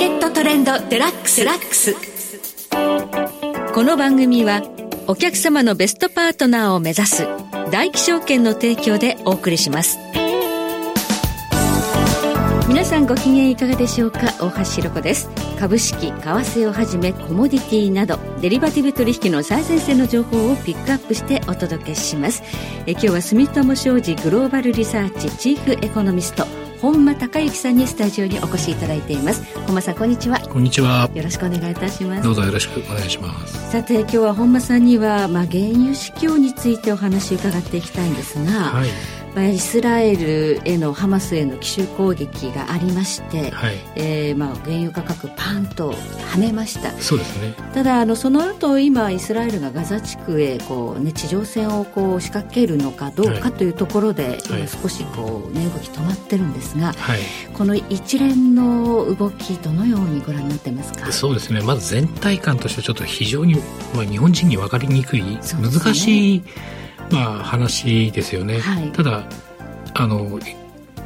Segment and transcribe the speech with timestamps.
[0.00, 1.94] ケットトレンドデラックスラックス。
[3.74, 4.62] この番組は
[5.06, 7.28] お客様のベストパートナーを目指す
[7.70, 9.98] 大起証券の提供でお送りします。
[12.66, 14.20] 皆さんご機嫌いかがでしょうか？
[14.40, 15.28] 大橋ひろ子です。
[15.58, 22.42] 株式為替をはじめコモディティなどデリバティブ取引の最前線の情報をピックアップしてお届けします。
[22.86, 26.46] え今日は住友商事グローバルリサーチチーフエコノミスト
[26.80, 29.44] 本間孝之さんにスタジオにお越しいただいています。
[29.66, 30.40] 本間さんこんにちは。
[30.40, 31.10] こんにちは。
[31.14, 32.22] よろしくお願いいたします。
[32.22, 33.70] どうぞよろしくお願いします。
[33.70, 38.88] さて今日は本間さんには、まあ、原油市況についてお話を伺っていきたいんですが、はい
[39.34, 43.76] まあ、イスラエルへのハマスへの奇襲攻撃がありまして、はい。
[43.96, 45.92] えーまあ、原油価格パンと
[46.32, 46.90] 跳ねました。
[46.92, 47.54] そうですね。
[47.72, 57.20] ただあのその後今イスラエルがガザ地区へこう、ね、地上戦をこう仕掛けるのかどうかというところで、はい、今少しこう、ね、動き止まってるんですが、はい、
[57.54, 61.10] この一連の動きどのようにご覧になってますか？
[61.12, 61.60] そうですね。
[61.60, 63.54] まず全体感としてちょっと非常に、
[63.94, 66.42] まあ、日本人に分かりにくい、ね、難しい
[67.10, 68.60] まあ、話ですよね。
[68.60, 69.24] はい、ただ
[69.94, 70.38] あの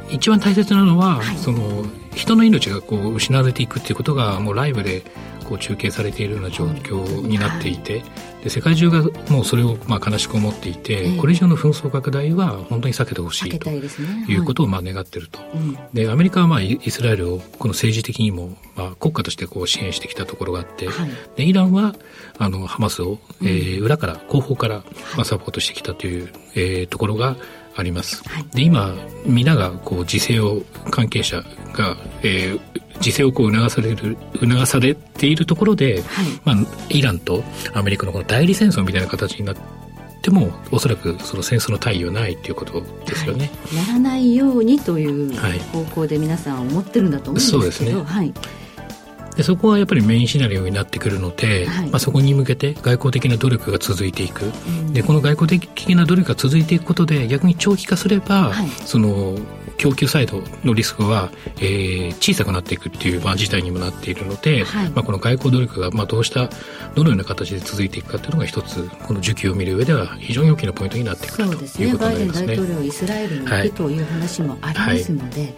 [0.09, 5.03] 一番大切なのは、はい、その人の命がこう失われていくっていうことがもうライブで
[5.47, 8.03] こう中継されているような状況になっていて、はい、
[8.43, 15.45] で世界中がもうそれをまあ悲しく思っていて、えー、これ以上の紛争拡大は本当に避けてほしいということをまあ願っていると、は
[15.93, 21.95] い、でアメリカはまあイスラエルをこの政治的にもまあ国家としてこう支援してきたところがあって、はい、でイランは
[22.37, 24.83] あのハマスを、えー、裏から後方から
[25.15, 27.37] まあサポートしてきたという、えー、ところが
[27.75, 28.23] あります。
[28.27, 28.93] はい、で今
[29.25, 31.41] 皆がこう自制を関係者
[31.73, 36.55] が、えー、自制をこう促される促されているところで、はい、まあ、
[36.89, 37.43] イランと
[37.73, 39.55] アメリカのこの代理戦争みたいな形になっ
[40.21, 45.35] てもおそらくその戦争の大義はないということですよね、はい、ならないようにという
[45.71, 48.33] 方向で皆さん思ってるんだと思うんですけど、そうですね、はい。
[49.35, 59.37] でそこはやっぱりメインシナリオになってくるので、はい、まあ、そこに向けて外交的な努力が続いていく、うん、でこの外交的な努力が続いていくことで逆に長期化すれば、はい、その
[59.77, 66.49] 供給サイドのリスクは、えー、小さくなっていくっていう、まあ、事態にもなっているので、はい、まあ、この外交努力が、まあ、どうした
[66.95, 72.47] どのような形で続いていくかというのが一つこの需給を見る上では非常に大きなポイントになってくるということになりますね。
[72.47, 75.53] バイデン大統領イスラエルに行くという話もありますので、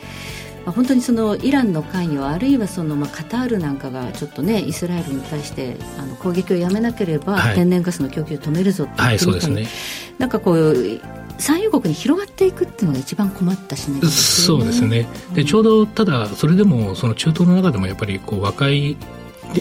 [0.65, 9.69] まあ、本当にそのイランの関与あるいはそのまあカタールなんかがちょっとねイスラエルに対してあの攻撃をやめなければ、天然ガスの供給を止めるぞって言ってみたい、はいね、
[10.17, 10.99] なんかこう
[11.37, 15.07] 産油国に広がっていくっていうのが一番困ったしね、そうですね。
[15.33, 18.97] でちょうどただそれでもその中東の中でもやっぱりこう若い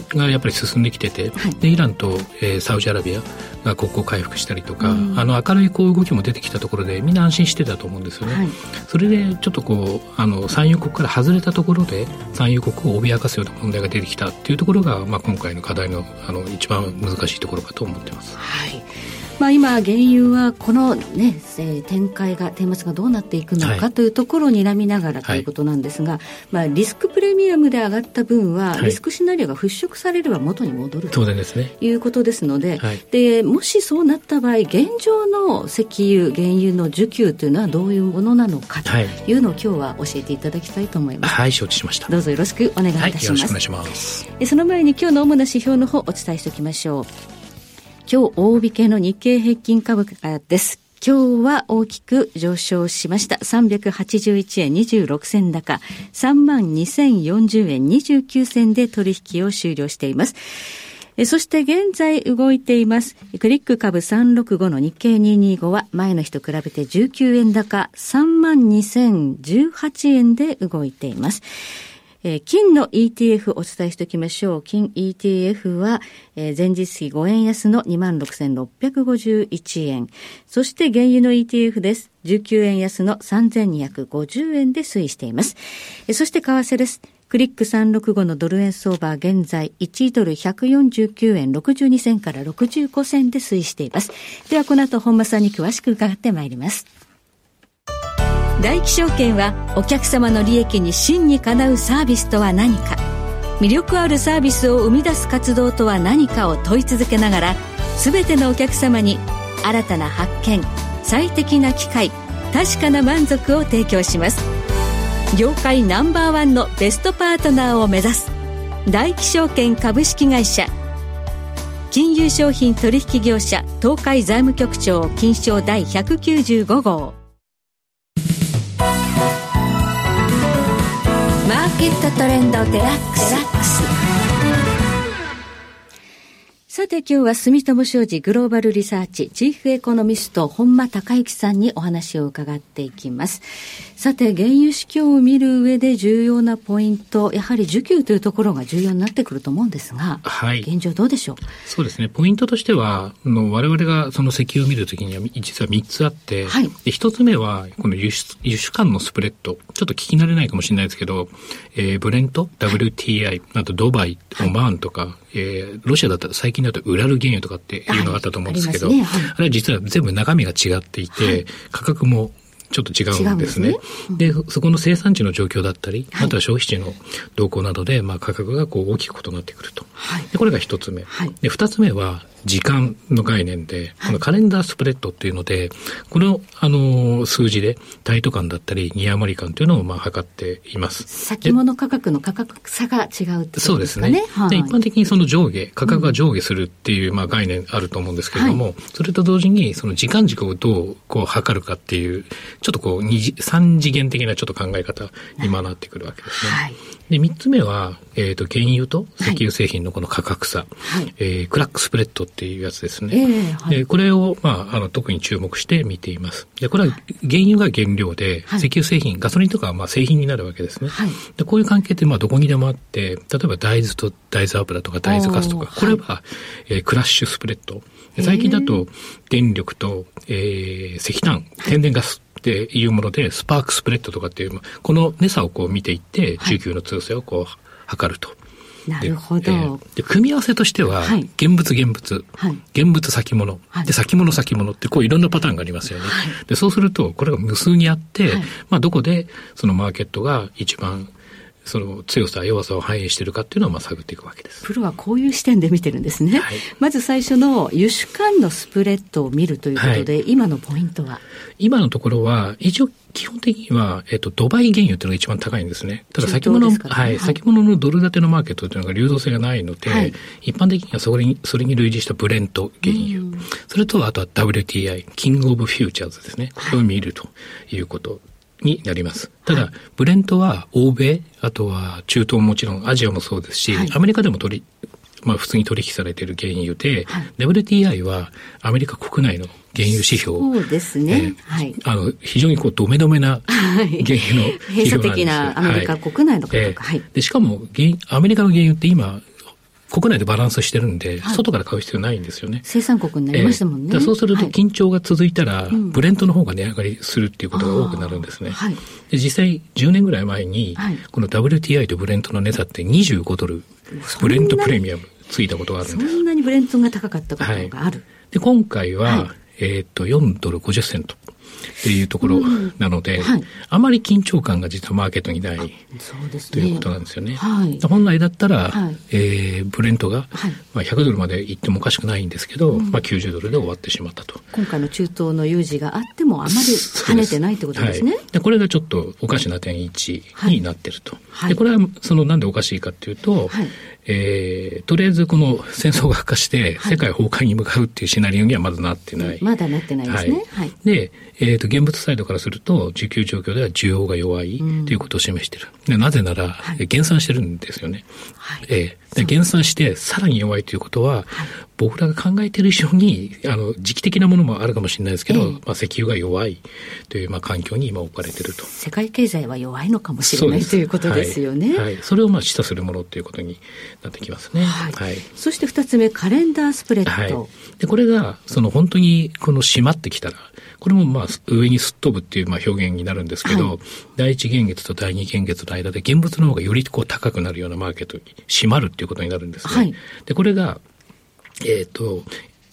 [0.09, 3.21] がやっぱり進んできてて、はい、でイランと、えー、サウジアラビア
[3.63, 8.47] が国交回復したりとか、うん、あの明るいこう動きも出てきたところでみんな安心してたと思うんですよね、はい、
[8.87, 18.37] それでちょっとこうあの産油国から外れたところで産油国を脅かすような問題が出てきたっていうところが、まあ、今回の課題のあの一番難しいところかと思ってます。
[18.37, 18.83] はい
[19.39, 26.21] まあ、今、原油はこの、ね、え展開が、顛末がどうなっていくのかというところを睨みながらということなんですが、はい、
[26.51, 31.21] まあ、リスクプレミアムで上がった分は、リスクシナリオが払拭されれば元に戻ると
[31.81, 38.89] いうことですので、はい、でもしそうなった場合、現状の石油、原油の需給というのはどういうものなのかと
[39.29, 41.35] いうのを、今日は教えていただきたいと思います。
[41.35, 42.09] はい、承知しました。
[42.09, 43.25] どうぞよろしくお願いいたします。
[43.25, 44.27] よろしくお願いします。
[44.45, 47.01] その前に今日の主な指標の方お伝えしておきましょ
[47.33, 47.36] う。
[48.09, 50.79] 今日大引けの日経平均株価です。
[51.05, 53.35] 今日は大きく上昇しました。
[53.35, 55.81] 381円26銭高、
[56.13, 60.35] 32,040円29銭で取引を終了しています。
[61.25, 63.17] そして現在動いています。
[63.39, 71.41] クリック株365の日経225は前の日と比べて19円高、32,018円で動いています。
[72.27, 74.61] えー、金の ETF お伝えしておきましょう。
[74.61, 76.01] 金 ETF は、
[76.35, 80.07] えー、前日比5円安の26,651円。
[80.45, 82.11] そして原油の ETF です。
[82.25, 85.55] 19円安の3,250円で推移しています。
[86.09, 86.99] えー、そして為替です。
[87.29, 94.11] クリック365のドル円相場現在1ドル149円62銭から65銭で推移しています。
[94.49, 96.96] ではこの後本間さんに詳しく伺ってまいります。
[98.61, 102.95] 大気証券はお客様の利益に真にかなうサービスとは何か。
[103.59, 107.55] 魅力あるサービスを生み出す活動とは何かを問い続けながら
[107.97, 109.17] 全てのお客様に
[109.63, 110.61] 新たな発見
[111.01, 112.11] 最適な機会
[112.53, 114.43] 確かな満足を提供します。
[115.37, 118.31] 業界ナンバーワンのベストパートナーを目指す
[118.89, 120.65] 大気証券株式会社。
[121.91, 127.26] 金融商品取引業者東海財務局長金賞第195号。
[131.47, 133.86] マーケットトレンドデラックス
[136.77, 143.41] さて今日は住友商事グローバルリサーチチーフエコノミスト本間隆之さんにお話を伺っていきます。
[143.95, 151.37] さて原油市況を見る上で重要なポイント、やはり需給というところが重要になってくると思うんですが、はい、現状どうでしょう？
[151.65, 152.09] そうですね。
[152.09, 161.27] ポイントとしては、の我々がその石油を見るときには実は3つあって、はい、で1つ目はこの輸出輸出間のスプレッド、ちょっと聞き慣れないかもしれないですけど、
[161.75, 172.31] えー、ブレント、WTI、はい、あとドバイ、オマーンとか、えー、ロシアだったら最近だとウラル原油とかっていうのがあったと思うんですけど、はいあねはい、あれは実は全部中身が違っていて、はい、価格も
[172.71, 173.73] ちょっと違うんですね。
[174.09, 174.31] で、ね。
[174.31, 176.93] うん、そこの生産地の状況だったり、あとは消費地の
[177.35, 179.85] 動向などで、まあ価格がこう大きく異なってくると。
[179.93, 181.03] はい、でこれが一つ目。
[181.03, 185.69] はい、で、二つ目は、時間の概念で、このカレンダースプレッドっていうので、
[186.09, 191.03] この、あの、数字で、タイト感だったり、ニア余り感というのを、まあ、測っています。
[191.03, 193.67] 先物価格の価格差が違うってことですかね？
[193.67, 194.23] そうですね。
[194.29, 202.23] はい、で一般的にその上下、価格が上下するっていう、まあ、概念あると思うんですけれども、はい、それと同時に、その時間軸をどう、こう、測るかっていう、
[202.61, 206.51] ちょっとこう、二次、三次元的なちょっと考え方になってくるわけですね。
[206.51, 206.73] はい
[207.09, 210.65] で、三つ目は、えっ、ー、と、原油と石油製品のこの価格差、は
[211.01, 213.11] い、えー、クラックスプレッドっていうやつですね。
[213.15, 216.47] えーはい、これを、まあ、あの、特に注目して見ています。
[216.59, 216.91] で、これは
[217.27, 220.89] 原油が原料で、はい、石油製品、ガソリンとかはまあ製品になるわけですね。
[220.89, 226.23] はい、でこういう関係ってまあどこにでもあって、例えば大豆と大豆油とか大豆粕とか、これは、
[226.67, 227.81] えー、クラッシュスプレッド。
[228.21, 228.87] 最近だと
[229.29, 238.29] 電力と、えー、石炭、天然ガスっていうもので、スパークスプレッドとかっていう、この値差をこう見ていって、需給の強さをこう測ると。
[238.87, 246.05] なるほど、えー、で組み合わせとしては、はい、現物現物、はい、現物先物、はい、で先物先物ってこういろんなパターンがありますよね。
[246.47, 248.33] でそうするとこれが無数にあって、
[248.69, 251.09] まあどこでそのマーケットが一番
[251.67, 254.63] その強さ、弱さを反映しているかっていうのをまあ探っていくわけです。
[254.63, 256.39] プロはこういう視点で見てるんですね。
[256.39, 261.19] はい、まず最初の油種間のスプレッドを見るということで、はい、今のポイントは？
[261.59, 266.05] 今のところは、一応基本的には、えっと、ドバイ原油っていうのが一番高いんですね。
[266.13, 273.37] ただ先物、ね、はい、先物のドル建てのマーケットっていうのが流動性がないので、はい、一般的にはそれに、それに類似したブレント原油。
[273.67, 276.51] それと、あとは WTI、キングオブフューチャーズですね。
[276.53, 277.27] これを見ると
[277.71, 278.21] いうこと
[278.61, 279.31] になります。
[279.45, 284.63] ただ、はい、ブレントは欧米、あとは中東もちろんアジアもそうですし、はい、アメリカでも取り、
[285.23, 289.45] まあ普通に取引されている原油で、はい、WTI はアメリカ国内の
[289.77, 290.39] 原油指標。
[290.39, 291.13] そうですね。
[291.13, 291.75] えー、はい。
[291.83, 294.71] あの、非常にこう、どめどめな原油の指標なんです。
[294.71, 296.81] 閉鎖的なアメリカ国内の価格。
[296.81, 297.03] はい。
[297.13, 297.61] で、しかも、
[298.09, 299.21] アメリカの原油って今、
[299.91, 302.61] 国内でバランスしてるんで、はい、外から買う必要ないんですよね。
[302.63, 303.91] 生産国になりましたもんね。
[303.93, 308.49] えー、そうすると緊張が続いたら、はい、ブレントの方が値上がりするっていうことが多くなるんですね。
[308.49, 308.75] はい、
[309.09, 310.75] で実際10年ぐらい前に、
[311.11, 313.63] この WTI とブレントの値差って25ドル、
[314.19, 316.11] ブレントプレミアムついたことがあるんです。
[316.11, 318.03] そんなにブレントが高かったことがある。
[318.31, 321.15] で、今回は、えっ、と、4ドル50セント。
[321.79, 322.39] っていうところ
[322.77, 325.71] なので、うんはい、あまり緊張感が実はマーケットにない、ね、
[326.51, 327.35] ということなんですよね。
[327.35, 334.39] はい、本来だったら、はい、えー、ブレントが、はい、まあ、100ドルまで行ってもおかしくないんですけど、うん、まあ、90ドルで終わってしまったと。
[334.53, 338.11] 今回の中東の有事があってもあまり跳ねてないってことですね。
[338.11, 341.17] で、でこれがちょっとおかしな点1になってると。
[341.47, 343.49] でこれはそのなんでおかしいかっていうと、
[344.05, 349.39] えー、とりあえずこの戦争が悪化して世界崩壊に向かうっていうシナリオにはまだなってない。
[349.41, 350.43] まだなってないですね。
[350.53, 350.71] はい。
[350.85, 351.11] で、
[351.47, 355.67] えっ、ー、と、現物サイドからすると、需給状況では需要が弱いということを示している。
[355.85, 358.03] でなぜなら、はい、減産してるんですよね。
[358.35, 361.25] はい、えー、で減産してさらに弱いということは、はい、
[361.77, 366.59] 僕らが考えている以上に、あの、時期的なものもあるかもしれないですけど、えー、まあ、石油が弱い
[367.09, 368.65] という、まあ、環境に今置かれていると。
[368.65, 371.77] 世界経済は弱いのかもしれないということですよね。
[371.77, 371.99] はい。
[372.01, 373.59] それをまあ、示唆するものということに
[374.01, 374.63] なってきますね。
[374.63, 374.91] はい。
[374.91, 377.41] はい、そして二つ目、カレンダースプレッド。
[377.41, 380.35] はい、で、これが、その本当に、この締まってきたら、
[380.79, 383.79] これもまあ上にすっ飛ぶっていうまあ表現になるんですけど、はい、
[384.15, 389.73] 第一元月と第二元月の間で現物の方がよりこう高くなるようなマーケットに締まるっていうことになるんですね。
[389.73, 389.93] はい、
[390.25, 390.79] で、これが、
[391.65, 392.23] えっ、ー、と、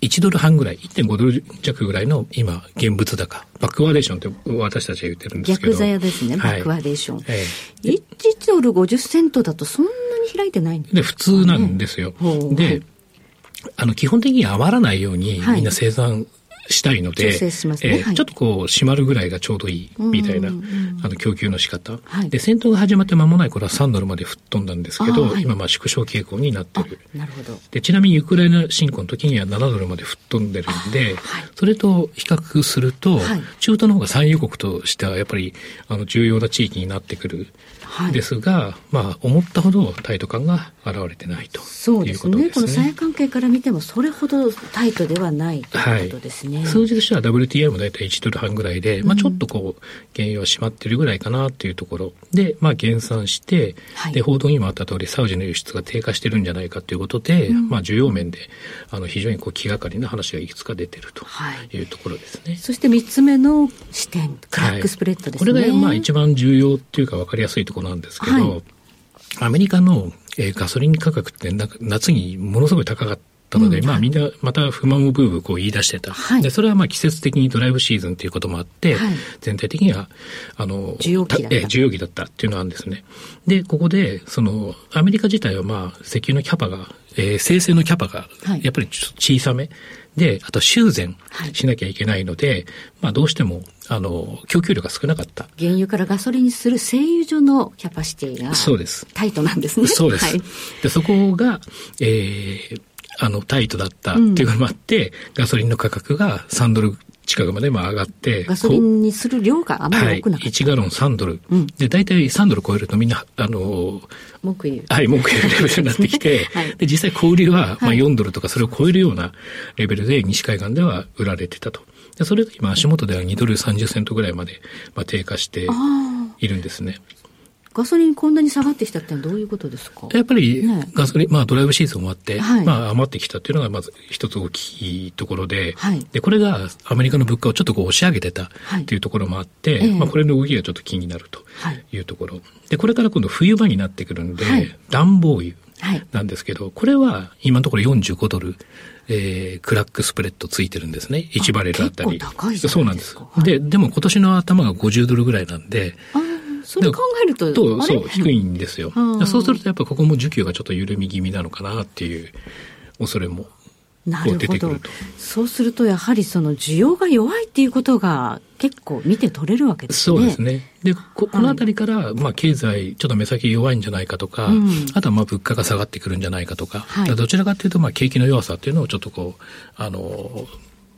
[0.00, 3.46] 1ドル半ぐらい、1.5ドル弱ぐらいの今、現物高。
[3.60, 5.72] バックワーデーションって私たちは言ってるんですけど。
[5.72, 7.16] 逆ざやですね、バックワーデーション。
[7.18, 7.46] はいえ
[7.84, 8.02] え、1
[8.46, 9.96] ドル50セントだとそんなに
[10.36, 12.14] 開いてないんですで、普通なんですよ。
[12.52, 12.82] で、
[13.76, 16.26] あの、基本的に余らないようにみんな生産
[16.68, 17.30] したいので、ね。
[17.32, 26.98] えーちょっとこう締まるぐらいがちょうどいいみたいな、あの供給の仕方、はい、で戦闘が始まって間もない頃は3ドルまで吹っ飛んだんですけど、はい、今まあ縮小傾向になってる。
[27.14, 27.58] なるほど。
[27.70, 31.16] でちなみにウクライナ侵攻の時には7ドルまで吹っ飛んでるんで、
[31.54, 33.20] それと比較すると、
[33.60, 35.54] 中東の方が産油国としてはやっぱり
[35.88, 37.48] あの重要な地域になってくる
[38.12, 42.50] ですが、はい、まあ、思ったほどタイト感が現れてないとそうですね。
[42.50, 46.58] この債関係から見ても、それほどタイトではないということですね。
[46.58, 49.82] はい、数字としては WTI も大体1ドル半ぐらいで、まあ、ちょっとこう、
[50.14, 58.38] 原油は締まってるぐらいかなっていうところで、まあ、減産して、はい、で、報道にもあった通り、サウジの輸出が低下してるんじゃないかということで、うん、まあ、需要面で、
[58.90, 61.26] あの、非常にこう、気がかりな話がいくつか出てると
[61.76, 62.56] いうところですね。
[62.56, 65.52] そして3つ目の視点、クラックスプレッドですね。
[65.52, 68.62] これが、まあ、一番重要っていうか分かりやすいところなんですけど、
[69.40, 71.50] アメリカの、えー、ガソリン価格って
[71.80, 73.18] 夏にものすごい高かっ
[73.50, 76.12] たので、うん、まあみんなまた不満をブーブーこう言い出してた。
[76.12, 80.08] はい、で、それはまあ季節的にドライブシーズンということもあって、はい、全体的には、
[80.56, 81.56] あの、需要期だった。
[81.56, 83.04] えー、需要期だったっていうのがあるんですね。
[83.46, 88.28] で、ここで、その、アメリカ自体はまあ石油のキャパが、えー、精製のキャパが、
[88.62, 89.70] やっぱりちょっと小さめ。
[90.16, 91.16] で、あと修繕
[91.52, 92.64] しなきゃいけないので、はい、
[93.00, 95.48] まあどうしても、あの、供給量が少なかった。
[95.58, 98.54] 原油からガソリンにする製油所のキャパシティが。
[98.54, 99.06] そうです。
[99.12, 99.88] タイトなんですね。
[99.88, 100.24] そうです。
[100.24, 100.42] はい、
[100.82, 101.60] で、そこが、
[102.00, 102.80] えー、
[103.18, 108.44] あの、タイトだったっていうのもあって、うん、ガソリンの価格が3ドル近くまでまあ上がって。
[108.44, 110.44] ガソリンにする量があまり多くなかった。
[110.44, 111.40] はい、1ガロン3ドル。
[111.50, 114.00] うん、で、大体3ドル超えるとみんな、あの、
[114.42, 114.84] 文句言う。
[114.88, 119.32] はい、文句言うレベルになってきて、 はい、で、実際小売りは、まあ4ドルとかそれを超えるような
[119.76, 121.80] レベルで西海岸では売られてたと。
[122.16, 124.60] で、それが今足元では2ドル30セントぐらいまで、
[124.94, 125.68] まあ、低下して
[126.38, 126.98] いるんですね。
[127.74, 130.08] ガソリンこんなに下がってきたってのはどういうことですか？
[130.12, 130.64] やっぱり、
[130.94, 138.48] ガソリン、まあドライブシーズン終わって、はい、まあ余ってきたっていうのがまず一つ大きいところで、はい、で、これがアメリカの物価をちょっとこう押し上げてたっ
[138.86, 141.40] ていうところもあって、はい、まあこれの動きがちょっと気になると
[141.92, 141.98] い。
[141.98, 142.40] うところ。
[142.68, 144.44] で、これから今度冬場になってくるんで、
[144.90, 145.54] 暖房油
[146.12, 148.54] なんですけど、これは今のところ45ドル。
[149.06, 151.28] えー、クラックスプレッドついてるんですね。
[151.34, 152.18] 1バレルあたり。
[152.58, 153.14] そうなんです。
[153.42, 155.94] で、でも今年の頭が50ドルぐらいなんで、
[156.64, 158.92] それ考えると、とそう、低いんですよ。
[159.26, 162.32] そうするとやっぱここも需給がちょっと緩み気味なのかなっていう
[162.98, 163.46] 恐れも
[164.06, 164.70] なるほど。
[165.16, 170.16] そうすると、やはりその需要が弱いっていうことが結構見て取れるわけですね。
[170.16, 170.70] そうですね。
[170.82, 179.42] で、ここのあたりから、まあ経済、ちょっと目先弱いんじゃないかとか、うん、あとはまあ物価が下がってくるんじゃないかとか、はい、どちらかというと、まあ景気の弱さっていうのをちょっとこう、
[179.76, 180.46] あの、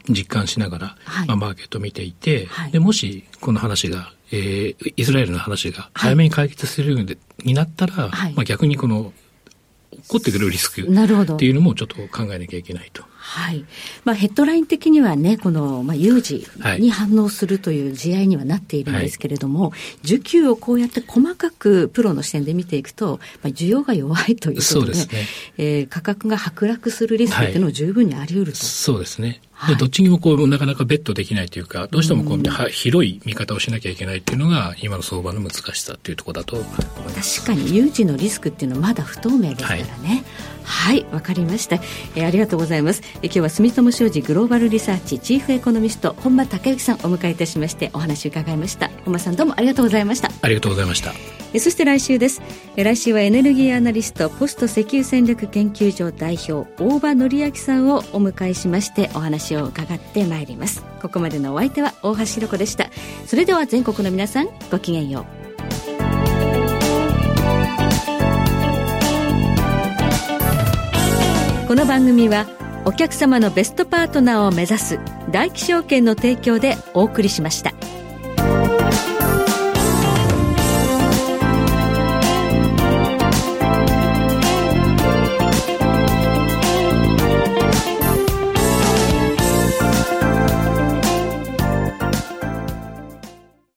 [0.09, 9.13] 実感しながら、はい、まあ、マーケットを見ていて、はい、でもしこの話がえー、イスラエルの話が早めに解決するようになったら、はい、まあ、逆にこの
[9.93, 13.05] 起こってくるリスクっていうのもちょっと考えなきゃいけないと。
[13.17, 13.65] はい。
[14.05, 16.47] まあ、ヘッドライン的にはね、この、まあ、有事
[16.79, 25.07] に反応するという事案にはなっているんですけれども、はい、需給をこうやって細かくプロの視点で見ていくと、まあ、需要が弱いということで、でね
[25.59, 28.51] えー、価格が剥落するリスクっていうのも十分にあり得ると。
[28.51, 29.41] はい、そうですね。
[29.69, 37.43] でどっちにもこうなかなかベットできないというか、どうしてもこう、うん、広い見方をしなきゃいけないっていうのが、今の相場の難しさっていうところだと思います。
[37.43, 39.85] 確かに有事のリスクっていうのはまだ不透明ですからね。
[39.85, 40.25] はいわ、
[40.67, 41.77] はい、かりました、
[42.17, 43.03] えー、ありがとうございます。
[43.23, 48.91] え今日は住友商事グローバルリサーチチーフエコノミスト本間孝之さんお迎えいたしましてお話を伺いました。
[49.05, 50.31] 本間さんどうもありがとうございました。
[50.43, 51.13] ありがとうございました。
[51.55, 52.43] えそして来週です。
[52.77, 62.91] え来週はエネルギーアナリストポスト石油戦略研究所代表大場紀明さんをお迎えしましてお話を伺ってまいりますここまでのお相手は大橋ひろ子でした
[63.27, 65.36] それでは全国の皆さんごきげんよう
[71.67, 72.47] この番組は
[72.85, 75.01] お客様のベストパートナーを目指す
[75.33, 77.73] 大気証券の提供でお送りしました。